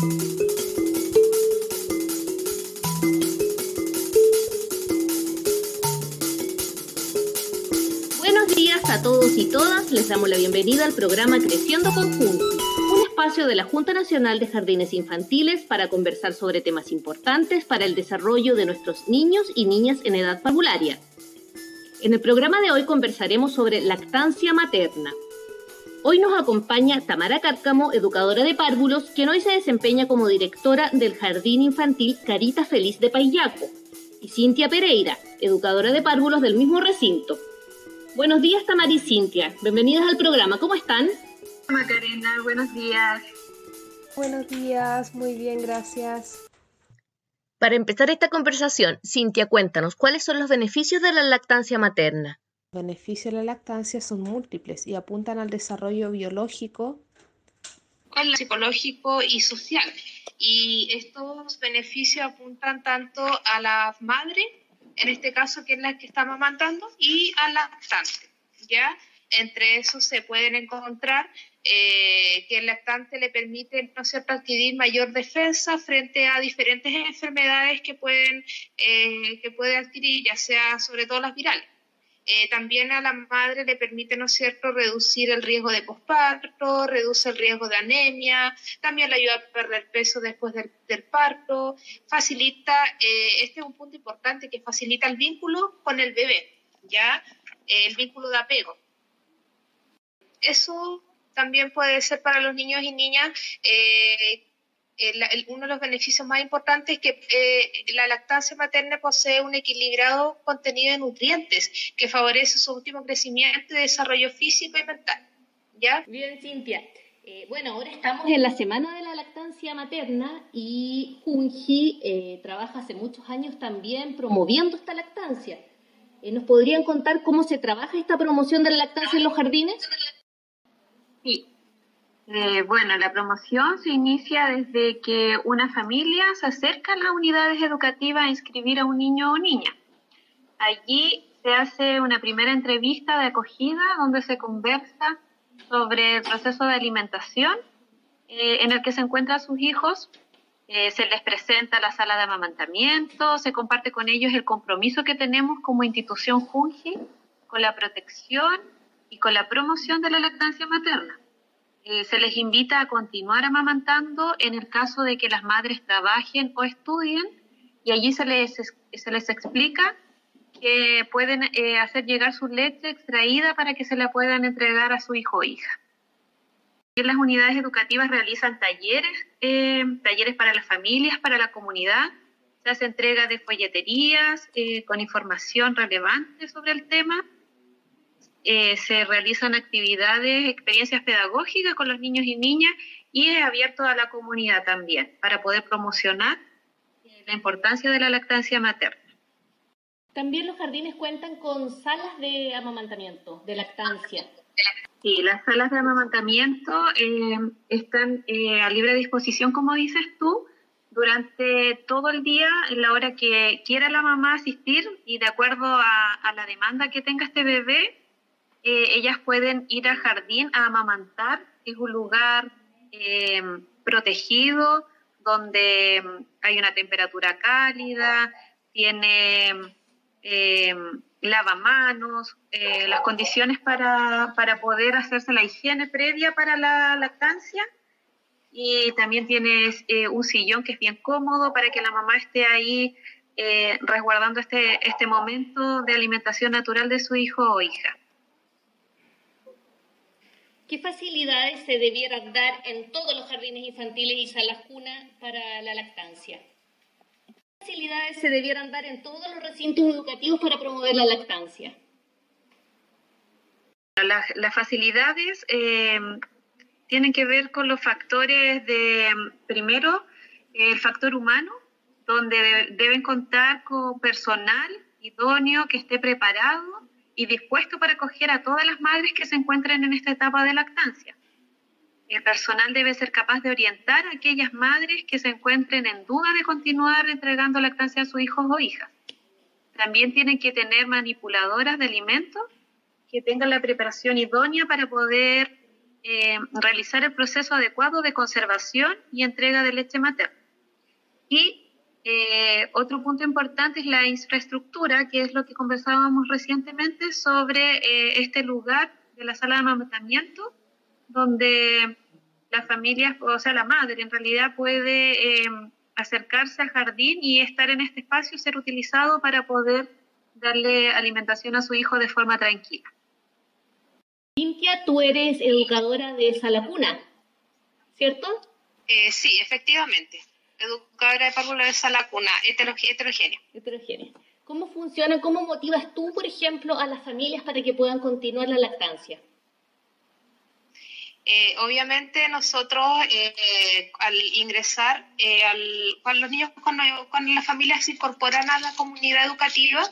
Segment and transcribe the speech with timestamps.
[0.00, 0.16] Buenos
[8.56, 9.92] días a todos y todas.
[9.92, 14.46] Les damos la bienvenida al programa Creciendo Conjunto, un espacio de la Junta Nacional de
[14.46, 19.98] Jardines Infantiles para conversar sobre temas importantes para el desarrollo de nuestros niños y niñas
[20.04, 20.98] en edad parvularia.
[22.00, 25.12] En el programa de hoy conversaremos sobre lactancia materna.
[26.02, 31.14] Hoy nos acompaña Tamara Cárcamo, educadora de párvulos, quien hoy se desempeña como directora del
[31.14, 33.66] Jardín Infantil Carita Feliz de Payaco,
[34.22, 37.38] y Cintia Pereira, educadora de párvulos del mismo recinto.
[38.16, 39.54] Buenos días, Tamara y Cintia.
[39.60, 40.58] Bienvenidas al programa.
[40.58, 41.10] ¿Cómo están?
[41.68, 43.22] Macarena, buenos días.
[44.16, 46.46] Buenos días, muy bien, gracias.
[47.58, 52.40] Para empezar esta conversación, Cintia, cuéntanos, ¿cuáles son los beneficios de la lactancia materna?
[52.72, 57.00] Los beneficios de la lactancia son múltiples y apuntan al desarrollo biológico,
[58.36, 59.92] psicológico y social.
[60.38, 64.44] Y estos beneficios apuntan tanto a la madre,
[64.94, 68.28] en este caso que es la que está amamantando, y al lactante,
[68.68, 68.96] ¿ya?
[69.30, 71.28] Entre esos se pueden encontrar
[71.64, 74.32] eh, que el lactante le permite ¿no cierto?
[74.32, 78.44] adquirir mayor defensa frente a diferentes enfermedades que pueden
[78.76, 81.64] eh, que puede adquirir, ya sea sobre todo las virales.
[82.26, 87.30] Eh, también a la madre le permite, ¿no cierto?, reducir el riesgo de posparto, reduce
[87.30, 91.76] el riesgo de anemia, también le ayuda a perder peso después del, parto,
[92.08, 92.84] facilita,
[93.40, 97.24] este es un punto importante, que facilita el vínculo con el bebé, ¿ya?
[97.66, 98.76] el vínculo de apego.
[100.40, 101.02] Eso
[101.34, 103.30] también puede ser para los niños y niñas
[105.00, 109.54] eh, uno de los beneficios más importantes es que eh, la lactancia materna posee un
[109.54, 115.26] equilibrado contenido de nutrientes que favorece su último crecimiento y desarrollo físico y mental.
[115.80, 116.04] ¿Ya?
[116.06, 116.86] Bien, Cintia.
[117.24, 122.94] Eh, bueno, ahora estamos en la semana de la lactancia materna y Junji trabaja hace
[122.94, 125.58] muchos años también promoviendo esta lactancia.
[126.22, 129.88] ¿Nos podrían contar cómo se trabaja esta promoción de la lactancia en los jardines?
[131.24, 131.46] Sí.
[132.32, 137.60] Eh, bueno, la promoción se inicia desde que una familia se acerca a las unidades
[137.60, 139.72] educativas a inscribir a un niño o niña.
[140.60, 145.18] Allí se hace una primera entrevista de acogida donde se conversa
[145.68, 147.56] sobre el proceso de alimentación
[148.28, 150.08] eh, en el que se encuentran sus hijos.
[150.68, 155.16] Eh, se les presenta la sala de amamantamiento, se comparte con ellos el compromiso que
[155.16, 156.96] tenemos como institución Junji
[157.48, 158.60] con la protección
[159.08, 161.18] y con la promoción de la lactancia materna.
[161.84, 166.52] Eh, se les invita a continuar amamantando en el caso de que las madres trabajen
[166.54, 167.24] o estudien
[167.84, 168.54] y allí se les,
[168.92, 169.96] se les explica
[170.60, 175.00] que pueden eh, hacer llegar su leche extraída para que se la puedan entregar a
[175.00, 175.80] su hijo o hija.
[176.96, 182.10] En las unidades educativas realizan talleres, eh, talleres para las familias, para la comunidad.
[182.62, 184.50] Se hace entrega de folleterías
[184.86, 187.24] con información relevante sobre el tema
[188.42, 192.72] eh, se realizan actividades, experiencias pedagógicas con los niños y niñas
[193.12, 196.38] y es abierto a la comunidad también para poder promocionar
[197.04, 198.98] eh, la importancia de la lactancia materna.
[200.14, 204.24] También los jardines cuentan con salas de amamantamiento, de lactancia.
[205.02, 208.24] Sí, las salas de amamantamiento eh, están
[208.62, 210.46] a libre disposición, como dices tú,
[210.90, 215.66] durante todo el día, en la hora que quiera la mamá asistir y de acuerdo
[215.66, 217.99] a la demanda que tenga este bebé,
[218.62, 221.44] eh, ellas pueden ir al jardín a amamantar.
[221.64, 222.52] Es un lugar
[222.92, 223.42] eh,
[223.84, 224.86] protegido
[225.20, 228.32] donde mm, hay una temperatura cálida,
[228.72, 229.76] tiene
[230.22, 230.74] eh,
[231.22, 232.36] lavamanos,
[232.88, 237.62] las condiciones para, para, poder hacerse la higiene previa para la lactancia.
[238.52, 242.96] Y también tienes un sillón que es bien cómodo para que la mamá esté ahí
[243.82, 247.99] resguardando este, este momento de alimentación natural de su hijo o hija.
[250.70, 255.74] ¿Qué facilidades se debieran dar en todos los jardines infantiles y salas cuna para la
[255.74, 256.38] lactancia?
[257.26, 261.74] ¿Qué facilidades se debieran dar en todos los recintos educativos para promover la lactancia?
[263.96, 265.98] Las, facilidades eh,
[266.86, 269.08] tienen que ver con los factores de,
[269.48, 270.06] primero,
[270.54, 271.50] el factor humano,
[272.06, 274.70] donde deben contar con personal
[275.00, 276.79] idóneo que esté preparado
[277.20, 280.54] y dispuesto para acoger a todas las madres que se encuentren en esta etapa de
[280.54, 281.14] lactancia.
[282.08, 286.32] El personal debe ser capaz de orientar a aquellas madres que se encuentren en duda
[286.32, 288.88] de continuar entregando lactancia a sus hijos o hijas.
[289.76, 292.42] También tienen que tener manipuladoras de alimentos
[293.10, 295.58] que tengan la preparación idónea para poder
[296.02, 300.40] eh, realizar el proceso adecuado de conservación y entrega de leche materna.
[301.28, 301.69] Y
[302.04, 308.20] eh, otro punto importante es la infraestructura, que es lo que conversábamos recientemente sobre eh,
[308.20, 310.54] este lugar de la sala de amamantamiento,
[311.08, 311.96] donde
[312.50, 315.44] la familia, o sea, la madre en realidad puede
[315.94, 319.88] acercarse al jardín y estar en este espacio, ser utilizado para poder
[320.34, 322.90] darle alimentación a su hijo de forma tranquila.
[324.38, 326.98] Cintia, tú eres educadora de sala cuna,
[327.94, 328.26] ¿cierto?
[328.86, 330.20] Eh, sí, efectivamente.
[330.60, 333.40] Educadora de párvulo de sala cuna, heterogénea.
[333.52, 334.12] Heterogénea.
[334.44, 338.58] ¿Cómo funciona, cómo motivas tú, por ejemplo, a las familias para que puedan continuar la
[338.58, 339.20] lactancia?
[341.24, 345.06] Eh, obviamente nosotros eh, al ingresar,
[345.50, 349.88] al, cuando los niños, cuando, cuando, las familias se incorporan a la comunidad educativa,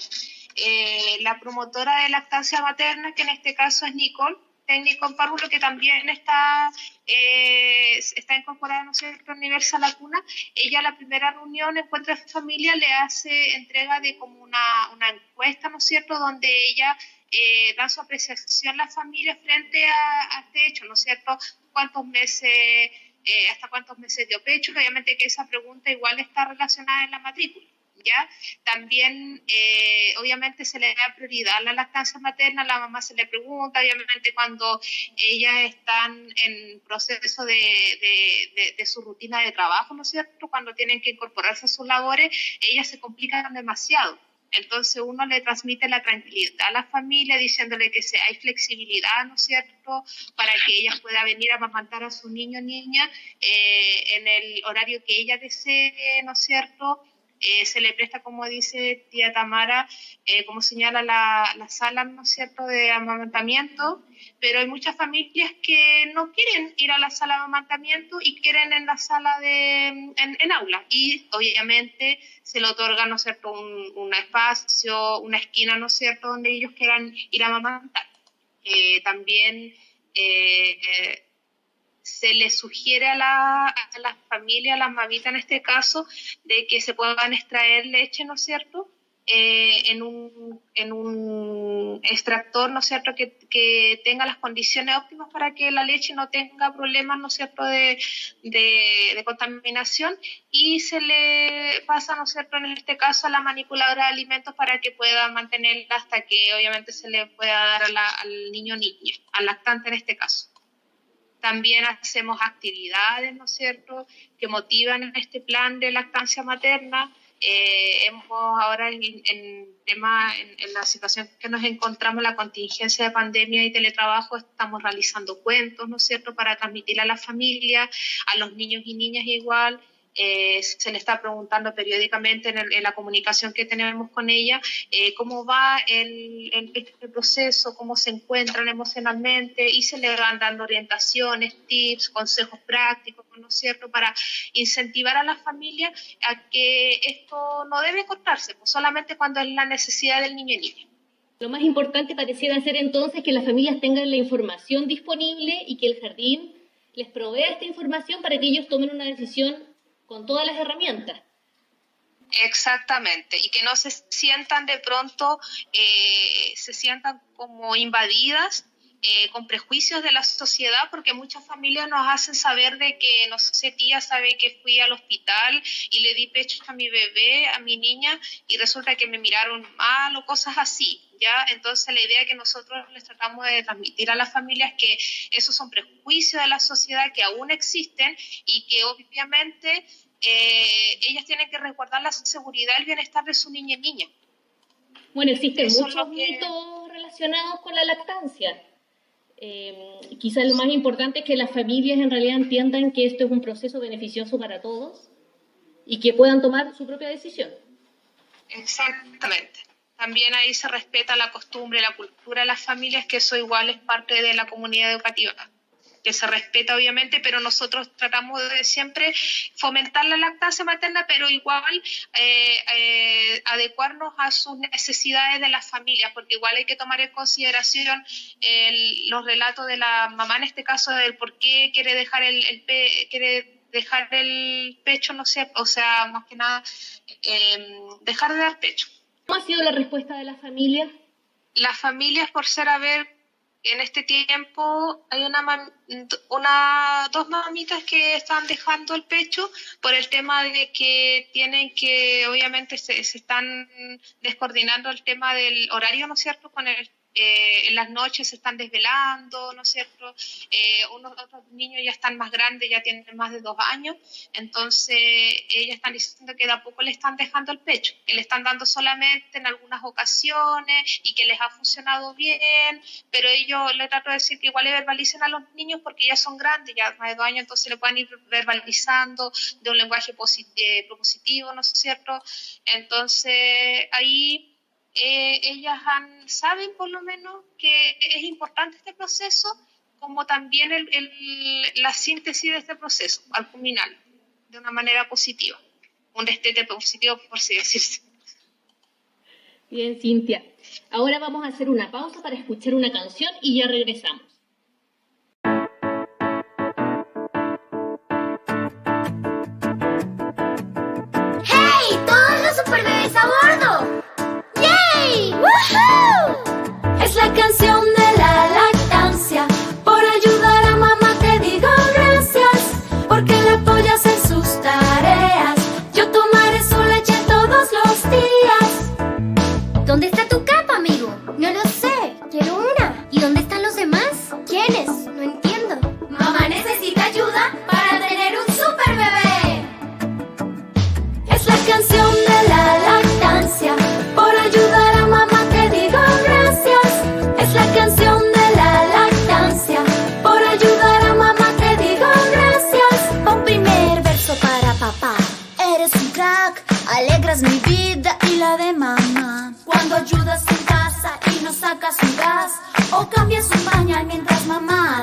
[0.56, 4.36] eh, la promotora de lactancia materna, que en este caso es Nicole,
[4.68, 6.70] técnico en párvulo, que también está,
[7.06, 9.32] eh, está incorporada ¿no cierto?
[9.32, 10.22] Universal La Cuna,
[10.54, 15.78] ella la primera reunión Encuentra Familia le hace entrega de como una, una encuesta, ¿no
[15.78, 16.96] es cierto?, donde ella
[17.30, 21.38] eh, da su apreciación a la familia frente a, este hecho, ¿no es cierto?,
[21.72, 27.04] cuántos meses, eh, hasta cuántos meses dio pecho, obviamente que esa pregunta igual está relacionada
[27.04, 27.66] en la matrícula.
[28.04, 28.28] ¿Ya?
[28.64, 33.26] También, eh, obviamente, se le da prioridad a la lactancia materna, la mamá se le
[33.26, 34.80] pregunta, obviamente, cuando
[35.16, 40.48] ellas están en proceso de, de, su rutina de trabajo, ¿no es cierto?
[40.48, 44.18] Cuando tienen que incorporarse a sus labores, ellas se complican demasiado.
[44.52, 49.42] Entonces uno le transmite la tranquilidad a la familia diciéndole que hay flexibilidad, ¿no es
[49.42, 50.04] cierto?,
[50.36, 53.10] para que ella pueda venir a amamantar a su niño o niña
[53.40, 57.04] eh, en el horario que ella desee, ¿no es cierto?,
[57.40, 59.88] eh, se le presta, como dice tía Tamara,
[60.24, 64.04] eh, como señala la, la, sala, ¿no es cierto?, de amamantamiento,
[64.40, 68.72] pero hay muchas familias que no quieren ir a la sala de amamantamiento y quieren
[68.72, 70.84] en la sala de, en, aula.
[70.90, 76.28] Y obviamente se le otorga, ¿no es cierto?, un, espacio, una esquina, ¿no es cierto?,
[76.28, 78.06] donde ellos quieran ir a amamantar.
[78.64, 79.74] Eh, también
[82.08, 86.06] se le sugiere a, la, a las familias, a las mamitas en este caso,
[86.44, 88.88] de que se puedan extraer leche, ¿no es cierto?
[89.30, 93.36] Eh, en, un, en un extractor, ¿no es cierto?, que,
[94.02, 97.98] tenga las condiciones óptimas para que la leche no tenga problemas, ¿no es cierto?, de,
[99.26, 100.14] contaminación
[100.50, 104.54] y se le pasa, ¿no es cierto?, en este caso a la manipuladora de alimentos
[104.54, 108.96] para que pueda mantenerla hasta que obviamente se le pueda dar al niño niña,
[109.32, 110.48] al lactante en este caso.
[111.40, 114.06] También hacemos actividades, ¿no es cierto?,
[114.38, 117.12] que motivan este plan de lactancia materna.
[117.40, 123.64] Eh, hemos ahora en, tema, en, la situación que nos encontramos, la contingencia de pandemia
[123.64, 127.88] y teletrabajo, estamos realizando cuentos, ¿no es cierto?, para transmitir a la familia,
[128.26, 129.80] a los niños y niñas igual,
[130.18, 134.60] eh, se le está preguntando periódicamente en, la comunicación que tenemos con ella
[134.90, 140.64] eh, cómo va el, el, proceso, cómo se encuentran emocionalmente y se le van dando
[140.64, 144.12] orientaciones, tips, consejos prácticos, ¿no es cierto?, para
[144.54, 145.92] incentivar a la familia
[146.22, 150.58] a que esto no debe cortarse, pues solamente cuando es la necesidad del niño y
[150.58, 150.88] niña.
[151.38, 155.86] Lo más importante pareciera ser entonces que las familias tengan la información disponible y que
[155.86, 156.52] el jardín
[156.94, 159.67] les provea esta información para que ellos tomen una decisión
[160.08, 161.20] con todas las herramientas.
[162.42, 165.38] Exactamente, y que no se sientan de pronto,
[165.72, 168.64] eh, se sientan como invadidas
[169.00, 173.38] eh, con prejuicios de la sociedad, porque muchas familias nos hacen saber de que, no
[173.38, 177.60] sé, tía sabe que fui al hospital y le di pecho a mi bebé, a
[177.60, 181.46] mi niña, y resulta que me miraron mal o cosas así, ¿ya?
[181.52, 185.54] Entonces la idea que nosotros les tratamos de transmitir a las familias es que esos
[185.54, 189.86] son prejuicios de la sociedad que aún existen y que obviamente
[190.20, 194.06] eh, ellas tienen que resguardar la seguridad y el bienestar de su niña y niña.
[195.14, 198.62] Bueno, existen muchos mitos relacionados con la lactancia.
[199.36, 203.30] Eh, quizás lo más importante es que las familias en realidad entiendan que esto es
[203.30, 205.08] un proceso beneficioso para todos
[205.86, 207.50] y que puedan tomar su propia decisión.
[208.50, 209.60] Exactamente.
[209.98, 213.78] También ahí se respeta la costumbre, la cultura de las familias, que eso igual es
[213.78, 215.34] parte de la comunidad educativa
[216.04, 219.12] que se respeta obviamente, pero nosotros tratamos de siempre
[219.56, 221.82] fomentar la lactancia materna, pero igual
[222.14, 227.10] eh, eh, adecuarnos a sus necesidades de las familias, porque igual hay que tomar en
[227.10, 228.04] consideración
[229.08, 232.64] los relatos de la mamá en este caso del por qué quiere dejar el,
[233.10, 236.62] quiere dejar el pecho, no sé, o sea, más que nada,
[237.22, 238.86] em, dejar de dar pecho.
[239.28, 240.88] ¿Cómo ha sido la respuesta de las familias?
[241.52, 243.06] Las familias, por ser a ver
[243.62, 245.70] en este tiempo hay una,
[246.30, 249.50] una, dos mamitas que están dejando el pecho
[249.82, 253.68] por el tema de que tienen que, obviamente, se, se están
[254.22, 258.36] descoordinando el tema del horario, ¿no es cierto?, con el eh, en las noches se
[258.36, 260.14] están desvelando, ¿no es cierto?
[260.50, 263.96] Eh, unos otros niños ya están más grandes, ya tienen más de dos años,
[264.32, 268.20] entonces ellas están diciendo que de a poco le están dejando el pecho, que le
[268.20, 273.88] están dando solamente en algunas ocasiones y que les ha funcionado bien, pero ellos le
[273.88, 276.94] trato de decir que igual le verbalicen a los niños porque ya son grandes, ya
[276.98, 280.14] más de dos años, entonces le pueden ir verbalizando de un lenguaje
[280.56, 282.22] eh, propositivo, ¿no es cierto?
[282.64, 284.57] Entonces ahí
[285.00, 285.80] eh, ellas
[286.26, 289.48] saben por lo menos que es importante este proceso,
[289.98, 290.70] como también
[291.76, 293.88] la síntesis de este proceso al culminar
[294.48, 295.58] de una manera positiva,
[296.14, 298.02] un destete positivo, por así decirse.
[299.70, 300.42] Bien, Cintia.
[300.90, 304.27] Ahora vamos a hacer una pausa para escuchar una canción y ya regresamos.
[364.04, 365.02] Mientras mamá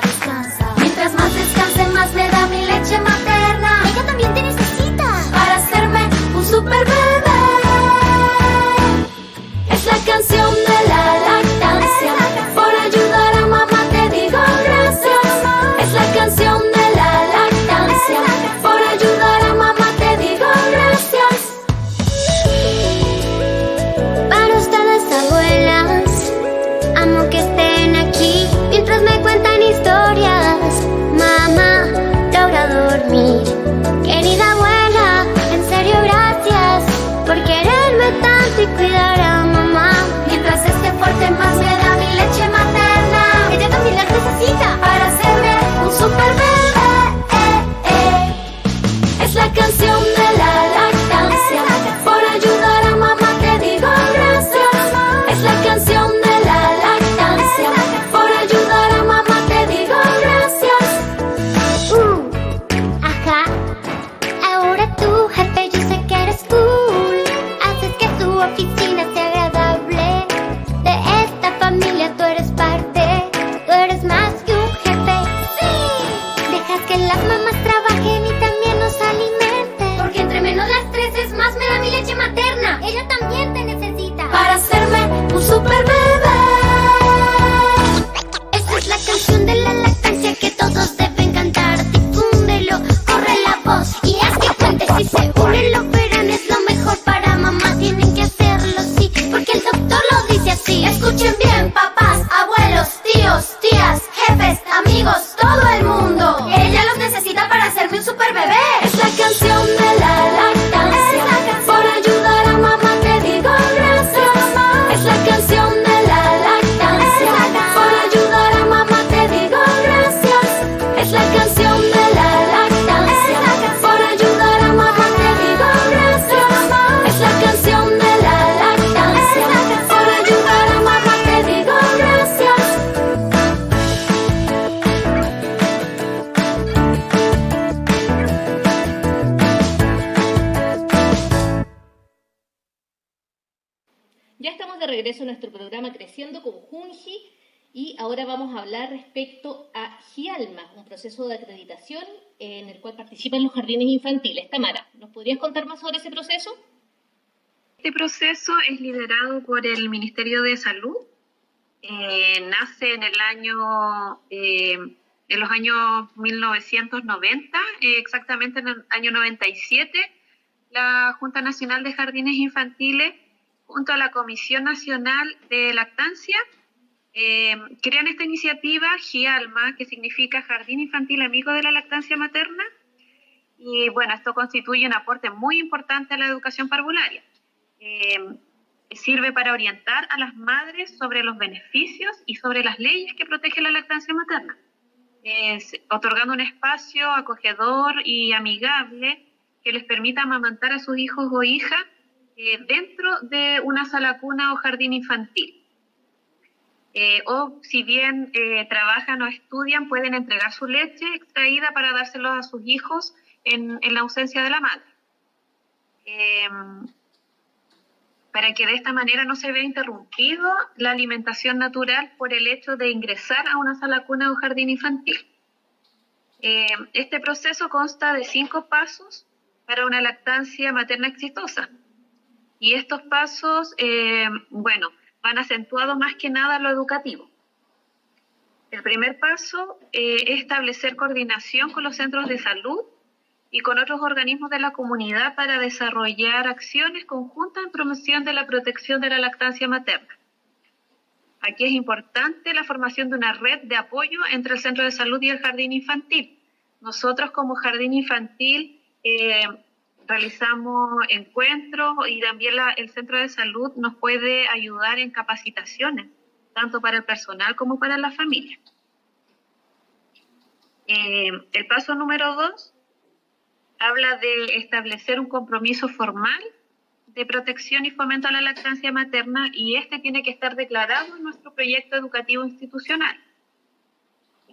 [44.46, 44.85] también la
[147.98, 152.04] ahora vamos a hablar respecto a GIALMA, un proceso de acreditación
[152.38, 154.50] en el cual participan los jardines infantiles.
[154.50, 156.50] Tamara, ¿nos podrías contar más sobre ese proceso?
[157.78, 160.96] Este proceso es liderado por el Ministerio de Salud.
[161.82, 164.78] Eh, nace en el año, eh,
[165.28, 169.98] en los años 1990, eh, exactamente en el año 97,
[170.70, 173.14] la Junta Nacional de Jardines Infantiles,
[173.66, 176.36] junto a la Comisión Nacional de Lactancia,
[177.18, 182.62] eh, crean esta iniciativa GIALMA, que significa Jardín Infantil Amigo de la Lactancia Materna.
[183.56, 187.24] Y bueno, esto constituye un aporte muy importante a la educación parvularia.
[187.80, 188.18] Eh,
[188.90, 193.64] sirve para orientar a las madres sobre los beneficios y sobre las leyes que protegen
[193.64, 194.58] la lactancia materna,
[195.88, 199.26] otorgando un espacio acogedor y amigable
[199.64, 201.82] que les permita amamantar a sus hijos o hijas
[202.36, 205.55] eh, dentro de una sala cuna o jardín infantil.
[206.98, 212.32] Eh, o si bien eh, trabajan o estudian, pueden entregar su leche extraída para dárselo
[212.32, 214.86] a sus hijos en, en la ausencia de la madre.
[216.06, 216.86] Em,
[218.32, 222.78] para que de esta manera no se vea interrumpido la alimentación natural por el hecho
[222.78, 225.18] de ingresar a una sala cuna o jardín infantil.
[226.40, 229.26] Em, este proceso consta de cinco pasos
[229.66, 231.68] para una lactancia materna exitosa.
[232.58, 234.88] Y estos pasos, em, bueno,
[235.26, 237.28] van acentuados más que nada lo educativo.
[238.70, 242.78] El primer paso eh, es establecer coordinación con los centros de salud
[243.50, 248.46] y con otros organismos de la comunidad para desarrollar acciones conjuntas en promoción de la
[248.46, 250.16] protección de la lactancia materna.
[251.40, 255.20] Aquí es importante la formación de una red de apoyo entre el centro de salud
[255.22, 256.38] y el jardín infantil.
[256.80, 259.42] Nosotros como jardín infantil eh,
[260.06, 266.06] realizamos encuentros y también el centro de salud nos puede ayudar en capacitaciones,
[266.54, 268.58] tanto para el personal como para la familia.
[270.86, 272.72] Eh, el paso número dos
[273.78, 276.40] habla de establecer un compromiso formal
[277.08, 281.22] de protección y fomento a la lactancia materna y este tiene que estar declarado en
[281.22, 283.18] nuestro proyecto educativo institucional.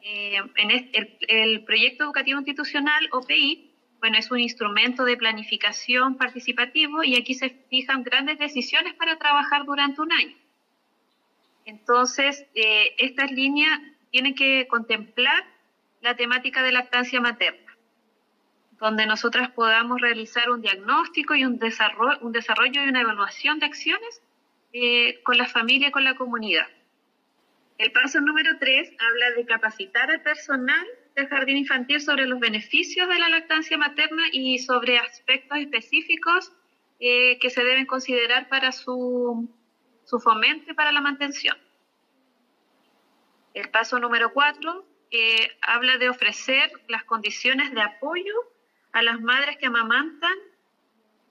[0.01, 3.72] Eh, en el, el proyecto educativo institucional, OPI,
[4.03, 9.63] bueno, es un instrumento de planificación participativo y aquí se fijan grandes decisiones para trabajar
[9.63, 10.35] durante un año.
[11.63, 13.79] Entonces, eh, estas líneas
[14.11, 15.45] tienen que contemplar
[16.01, 17.77] la temática de lactancia materna,
[18.77, 24.21] donde nosotras podamos realizar un diagnóstico y un desarrollo, y una evaluación de acciones
[24.73, 26.67] eh, con la familia y con la comunidad.
[27.77, 30.85] El paso número tres habla de capacitar al personal
[31.15, 36.51] del jardín infantil sobre los beneficios de la lactancia materna y sobre aspectos específicos
[36.99, 39.49] eh, que se deben considerar para su,
[40.05, 41.57] su fomento y para la mantención.
[43.53, 48.33] El paso número cuatro eh, habla de ofrecer las condiciones de apoyo
[48.93, 50.33] a las madres que amamantan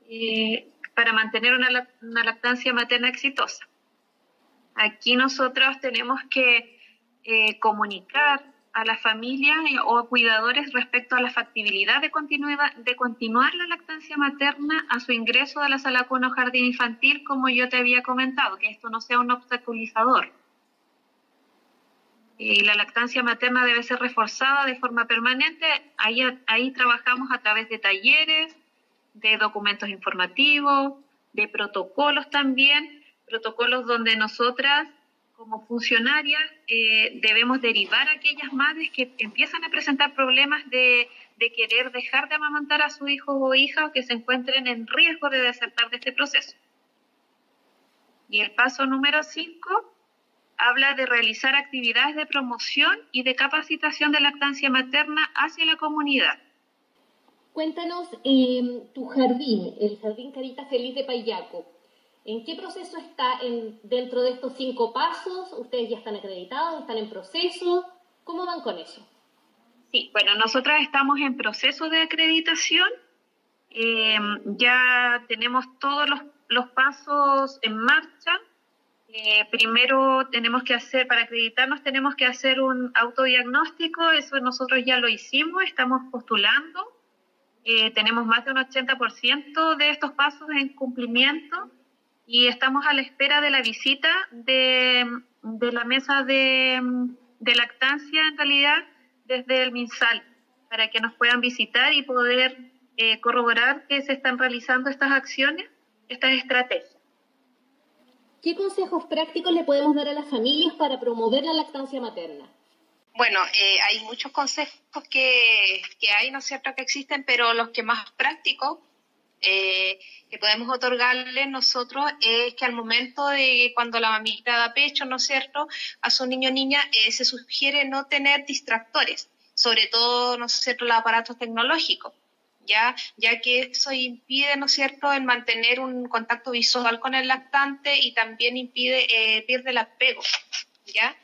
[0.09, 3.66] eh, para mantener una, una, lactancia materna exitosa.
[4.75, 6.79] Aquí nosotros tenemos que
[7.61, 12.11] comunicar a las familias o a cuidadores respecto a la factibilidad de,
[12.78, 17.22] de continuar la lactancia materna a su ingreso a la sala con o jardín infantil,
[17.24, 20.32] como yo te había comentado, que esto no sea un obstaculizador.
[22.38, 25.66] Y la lactancia materna debe ser reforzada de forma permanente.
[25.98, 28.56] Ahí, ahí trabajamos a través de talleres,
[29.14, 30.94] de documentos informativos,
[31.35, 34.88] de protocolos también, protocolos donde nosotras
[35.42, 41.09] como funcionarias eh, debemos derivar a aquellas madres que empiezan a presentar problemas de,
[41.57, 45.28] querer dejar de amamantar a su hijo o hija o que se encuentren en riesgo
[45.31, 46.57] de desertar de este proceso.
[48.28, 49.94] Y el paso número 5
[50.59, 56.38] habla de realizar actividades de promoción y de capacitación de lactancia materna hacia la comunidad.
[57.52, 61.66] Cuéntanos eh, tu jardín, el Jardín Carita Feliz de Payaco.
[62.24, 65.52] ¿En qué proceso está en, dentro de estos cinco pasos?
[65.58, 66.80] ¿Ustedes ya están acreditados?
[66.80, 67.85] ¿Están en proceso?
[68.22, 69.04] ¿Cómo van con eso?
[69.90, 72.88] Sí, bueno, nosotras estamos en proceso de acreditación.
[73.70, 78.38] Eh, ya tenemos todos los, los pasos en marcha.
[79.08, 84.12] Eh, primero tenemos que hacer, para acreditarnos, tenemos que hacer un autodiagnóstico.
[84.12, 86.87] Eso nosotros ya lo hicimos, estamos postulando.
[87.64, 91.70] Eh, tenemos más de un 80% de estos pasos en cumplimiento
[92.26, 95.04] y estamos a la espera de la visita de,
[95.42, 96.80] la mesa de,
[97.40, 98.78] lactancia, en realidad,
[99.24, 100.22] desde el MinSal,
[100.70, 105.68] para que nos puedan visitar y poder eh, corroborar que se están realizando estas acciones,
[106.08, 106.96] estas estrategias.
[108.42, 112.50] ¿Qué consejos prácticos le podemos dar a las familias para promover la lactancia materna?
[113.14, 114.80] Bueno, eh, hay muchos consejos
[115.11, 118.78] que, que hay, ¿no es cierto?, que existen, pero los que más prácticos
[119.42, 119.98] eh,
[120.31, 125.16] que podemos otorgarle nosotros es que al momento de cuando la mamita da pecho, ¿no
[125.16, 125.68] es cierto?,
[126.00, 130.52] a su niño o niña eh, se sugiere no tener distractores, sobre todo, ¿no es
[130.52, 132.14] cierto?, los aparatos tecnológicos.
[132.64, 132.94] ¿Ya?
[133.16, 137.98] ya que eso impide, ¿no es cierto?, el mantener un contacto visual con el lactante
[137.98, 140.22] y también impide, eh, pierde el apego,
[140.87, 141.16] ¿ya?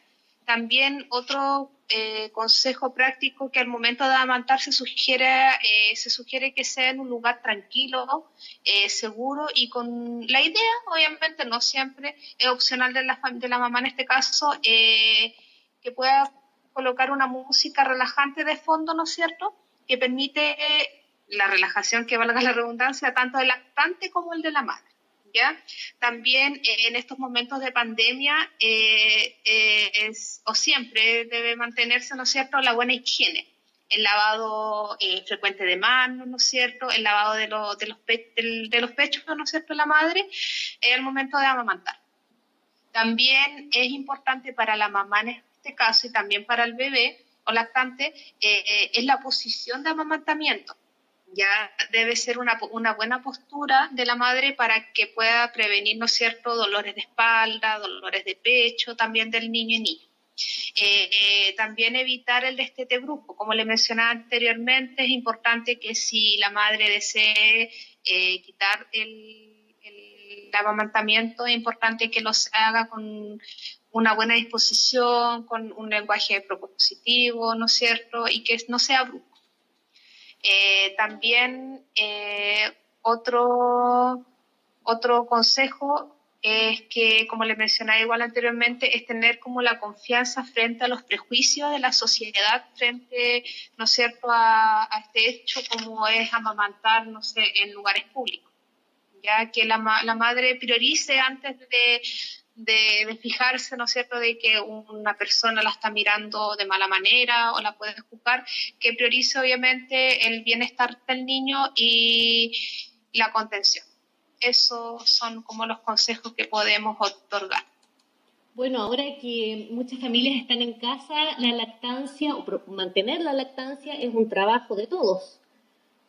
[0.44, 5.26] También otro eh, consejo práctico que al momento de amamantar se sugiere,
[5.62, 8.30] eh, se sugiere que sea en un lugar tranquilo,
[8.64, 13.58] eh, seguro y con la idea, obviamente no siempre es opcional de la, de la
[13.58, 16.30] mamá en este caso, que pueda
[16.74, 19.54] colocar una música relajante de fondo, ¿no es cierto?
[19.86, 20.56] Que permite
[21.28, 24.97] la relajación, que valga la redundancia, tanto del lactante como el de la madre.
[25.38, 25.56] ¿Ya?
[26.00, 32.24] También eh, en estos momentos de pandemia eh, eh, es, o siempre debe mantenerse, ¿no
[32.24, 33.46] es cierto?, la buena higiene,
[33.88, 34.98] el lavado
[35.28, 39.24] frecuente de manos, ¿no es cierto?, el lavado de, los, de, los, de los pechos,
[39.28, 40.28] ¿no es cierto?, la madre
[40.92, 42.00] al momento de amamantar.
[42.90, 47.52] También es importante para la mamá en este caso y también para el bebé o
[47.52, 50.76] lactante es la posición de amamantamiento
[51.34, 52.58] ya debe ser una,
[52.94, 58.24] buena postura de la madre para que pueda prevenir, ¿no es dolores de espalda, dolores
[58.24, 60.08] de pecho, también del niño y niña.
[60.76, 63.36] Eh, eh, también evitar el destete brusco.
[63.36, 67.72] Como le mencionaba anteriormente, es importante que si la madre desee
[68.04, 73.40] eh, quitar el, el, amamantamiento, es importante que los haga con
[73.90, 78.28] una buena disposición, con un lenguaje propositivo, ¿no es cierto?
[78.28, 79.27] Y que no sea brusco.
[80.42, 82.72] Eh, también eh,
[83.02, 84.24] otro,
[84.82, 90.84] otro consejo es que, como le mencionaba igual anteriormente, es tener como la confianza frente
[90.84, 93.44] a los prejuicios de la sociedad, frente,
[93.76, 98.52] ¿no es cierto?, a, este hecho como es amamantar, no sé, en lugares públicos.
[99.22, 102.00] Ya que la, la madre priorice antes de,
[102.58, 107.52] de, fijarse, ¿no es cierto?, de que una persona la está mirando de mala manera
[107.52, 108.44] o la puede juzgar,
[108.80, 112.52] que priorice obviamente el bienestar del niño y
[113.12, 113.84] la contención.
[114.40, 117.64] Esos son como los consejos que podemos otorgar.
[118.54, 124.12] Bueno, ahora que muchas familias están en casa, la lactancia o mantener la lactancia es
[124.12, 125.38] un trabajo de todos,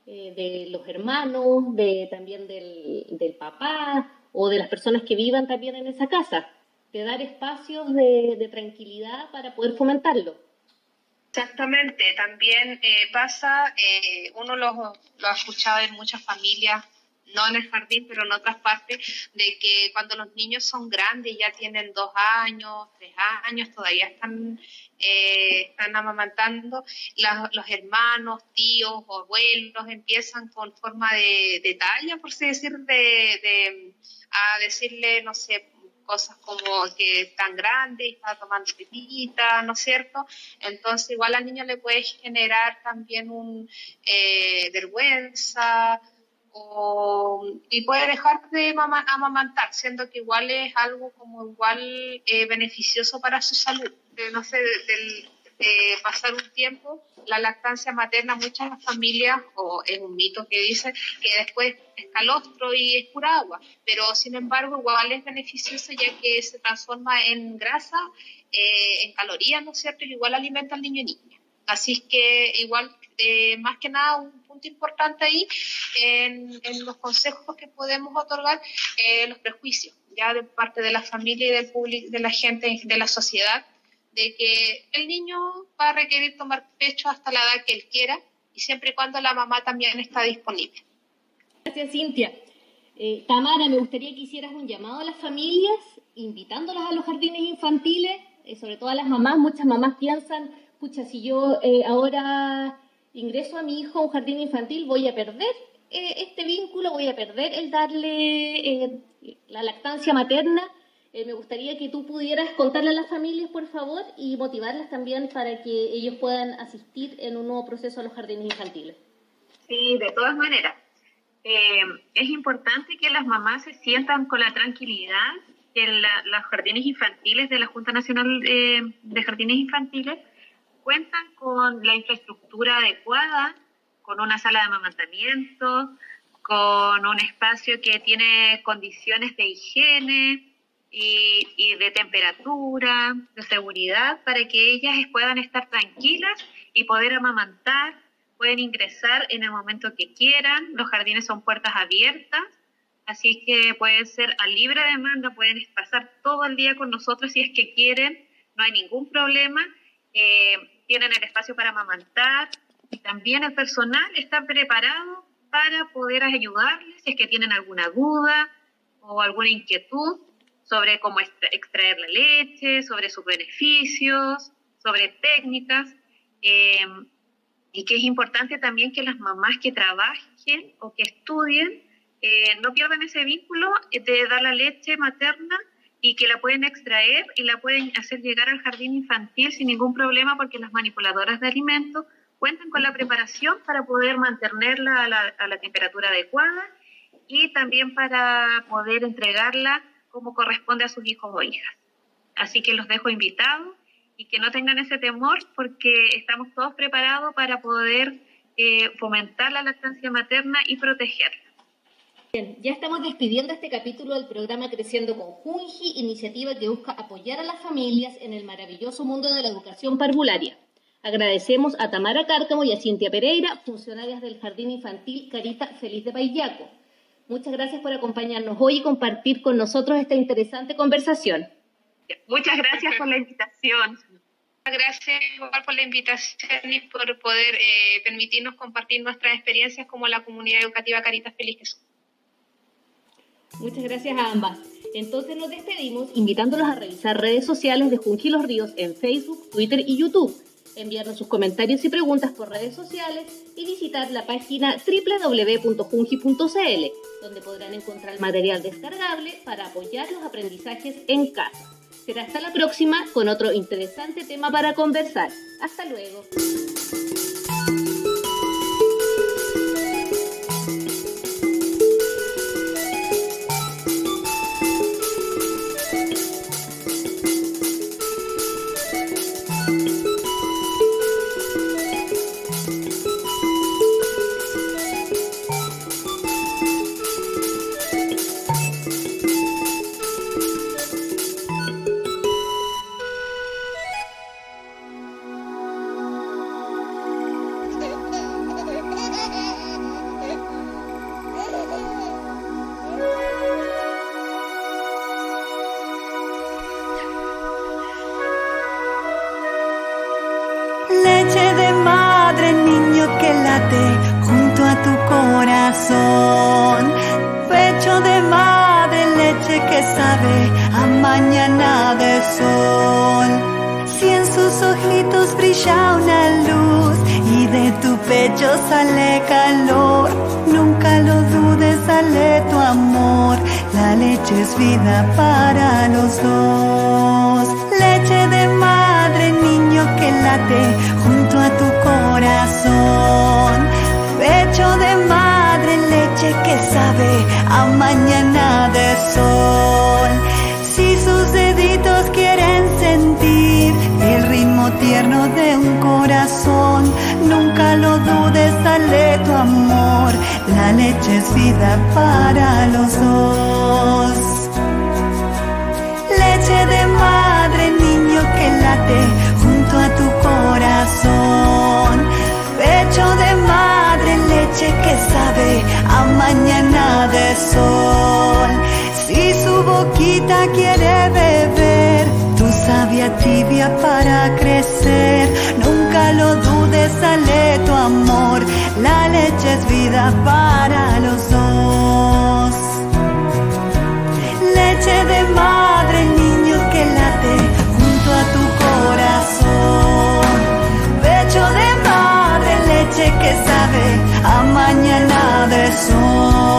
[0.07, 5.47] eh, de los hermanos, de también del, del papá, o de las personas que vivan
[5.47, 6.47] también en esa casa,
[6.93, 10.35] de dar espacios de, tranquilidad para poder fomentarlo.
[11.29, 16.83] Exactamente, también eh, pasa, eh, uno lo, ha escuchado en muchas familias,
[17.35, 21.37] no en el jardín, pero en otras partes, de que cuando los niños son grandes,
[21.37, 23.13] ya tienen dos años, tres
[23.43, 24.59] años, todavía están,
[24.97, 26.83] eh, están amamantando,
[27.51, 33.93] los hermanos, tíos abuelos empiezan con forma de, de talla, por así decir, de
[34.31, 35.71] a decirle, no sé,
[36.09, 36.65] cosas como
[36.97, 40.25] que están grande y está tomando pipita, ¿no es cierto?
[40.59, 43.69] Entonces igual al niño le puede generar también un
[44.03, 46.01] eh, vergüenza
[47.69, 48.73] y puede dejar de
[49.07, 51.79] amamantar, siendo que igual es algo como igual
[52.25, 53.93] eh, beneficioso para su salud,
[54.31, 55.29] no sé, del,
[55.61, 60.93] eh, pasar un tiempo, la lactancia materna, muchas familias, o es un mito que dice
[61.21, 66.17] que después es calostro y es pura agua, pero sin embargo igual es beneficioso ya
[66.21, 67.97] que se transforma en grasa,
[68.53, 70.05] eh, en calorías, ¿no es cierto?
[70.05, 71.39] Y igual alimenta al niño y niña.
[71.65, 75.45] Así que igual, eh, más que nada, un punto importante ahí
[76.01, 78.61] en, los consejos que podemos otorgar,
[79.27, 82.97] los prejuicios, ya de parte de la familia y del público, de la gente, de
[82.97, 83.65] la sociedad,
[84.11, 85.37] de que el niño
[85.79, 88.19] va a requerir tomar pecho hasta la edad que él quiera
[88.53, 90.83] y siempre y cuando la mamá también está disponible.
[91.63, 92.33] Gracias, Cintia.
[92.95, 95.79] Eh, Tamara, me gustaría que hicieras un llamado a las familias,
[96.15, 99.37] invitándolas a los jardines infantiles, eh, sobre todo a las mamás.
[99.37, 102.77] Muchas mamás piensan, pucha, si yo eh, ahora
[103.13, 105.47] ingreso a mi hijo a un jardín infantil, voy a perder
[105.89, 109.01] este vínculo, voy a perder el darle
[109.47, 110.61] la lactancia materna
[111.11, 115.29] eh, me gustaría que tú pudieras contarle a las familias, por favor, y motivarlas también
[115.29, 118.95] para que ellos puedan asistir en un nuevo proceso a los jardines infantiles.
[119.67, 120.75] Sí, de todas maneras.
[121.43, 121.81] Eh,
[122.13, 125.33] es importante que las mamás se sientan con la tranquilidad
[125.73, 130.19] que los jardines infantiles de la Junta Nacional de, de Jardines Infantiles
[130.83, 133.55] cuentan con la infraestructura adecuada,
[134.01, 135.91] con una sala de amamantamiento,
[136.41, 140.48] con un espacio que tiene condiciones de higiene,
[140.91, 147.99] y, de temperatura, de seguridad, para que ellas puedan estar tranquilas y poder amamantar,
[148.37, 152.41] pueden ingresar en el momento que quieran, los jardines son puertas abiertas,
[153.05, 157.41] así que pueden ser a libre demanda, pueden pasar todo el día con nosotros si
[157.41, 159.61] es que quieren, no hay ningún problema,
[160.13, 162.49] eh, tienen el espacio para amamantar.
[162.91, 168.49] Y también el personal está preparado para poder ayudarles si es que tienen alguna duda
[169.01, 170.19] o alguna inquietud
[170.69, 175.95] sobre cómo extraer la leche, sobre sus beneficios, sobre técnicas.
[176.41, 176.85] Eh,
[177.71, 181.83] y que es importante también que las mamás que trabajen o que estudien
[182.21, 185.57] eh, no pierdan ese vínculo de dar la leche materna
[186.01, 189.93] y que la pueden extraer y la pueden hacer llegar al jardín infantil sin ningún
[189.93, 192.05] problema porque las manipuladoras de alimentos
[192.39, 196.65] cuentan con la preparación para poder mantenerla a la, a la temperatura adecuada
[197.27, 201.73] y también para poder entregarla como corresponde a sus hijos o hijas.
[202.35, 203.75] Así que los dejo invitados
[204.17, 208.19] y que no tengan ese temor porque estamos todos preparados para poder
[208.57, 211.49] eh, fomentar la lactancia materna y protegerla.
[212.33, 217.39] Bien, ya estamos despidiendo este capítulo del programa Creciendo con Junji, iniciativa que busca apoyar
[217.39, 220.57] a las familias en el maravilloso mundo de la educación parvularia.
[221.01, 226.11] Agradecemos a Tamara Cárcamo y a Cintia Pereira, funcionarias del Jardín Infantil Carita Feliz de
[226.11, 226.69] Payaco.
[227.29, 231.47] Muchas gracias por acompañarnos hoy y compartir con nosotros esta interesante conversación.
[232.27, 233.99] Muchas gracias por la invitación.
[234.65, 240.25] Gracias igual por la invitación y por poder eh, permitirnos compartir nuestras experiencias como la
[240.25, 241.79] comunidad educativa Caritas Felices.
[243.59, 244.57] Muchas gracias a ambas.
[244.95, 249.79] Entonces nos despedimos invitándolos a revisar redes sociales de Junji Los Ríos en Facebook, Twitter
[249.85, 250.35] y YouTube,
[250.81, 256.33] enviarnos sus comentarios y preguntas por redes sociales y visitar la página www.junji.cl,
[257.21, 261.75] donde podrán encontrar material descargable para apoyar los aprendizajes en casa.
[262.05, 265.31] Será hasta la próxima con otro interesante tema para conversar.
[265.61, 266.23] Hasta luego.
[347.59, 350.09] A mañana de sol.
[350.73, 353.73] Si sus deditos quieren sentir
[354.11, 356.81] el ritmo tierno de un corazón,
[357.31, 360.11] nunca lo dudes, dale tu amor.
[360.55, 364.17] La leche es vida para los dos.
[366.21, 369.01] Leche de madre, niño que late
[369.41, 371.95] junto a tu corazón.
[372.59, 373.48] Pecho de madre,
[374.59, 378.49] noche que sabe a mañana de sol.
[379.05, 385.29] Si su boquita quiere beber, tu sabia tibia para crecer.
[385.63, 388.39] Nunca lo dudes, sale tu amor.
[388.81, 392.55] La leche es vida para los dos.
[394.55, 395.28] Leche de
[404.23, 406.58] a mañana de sol.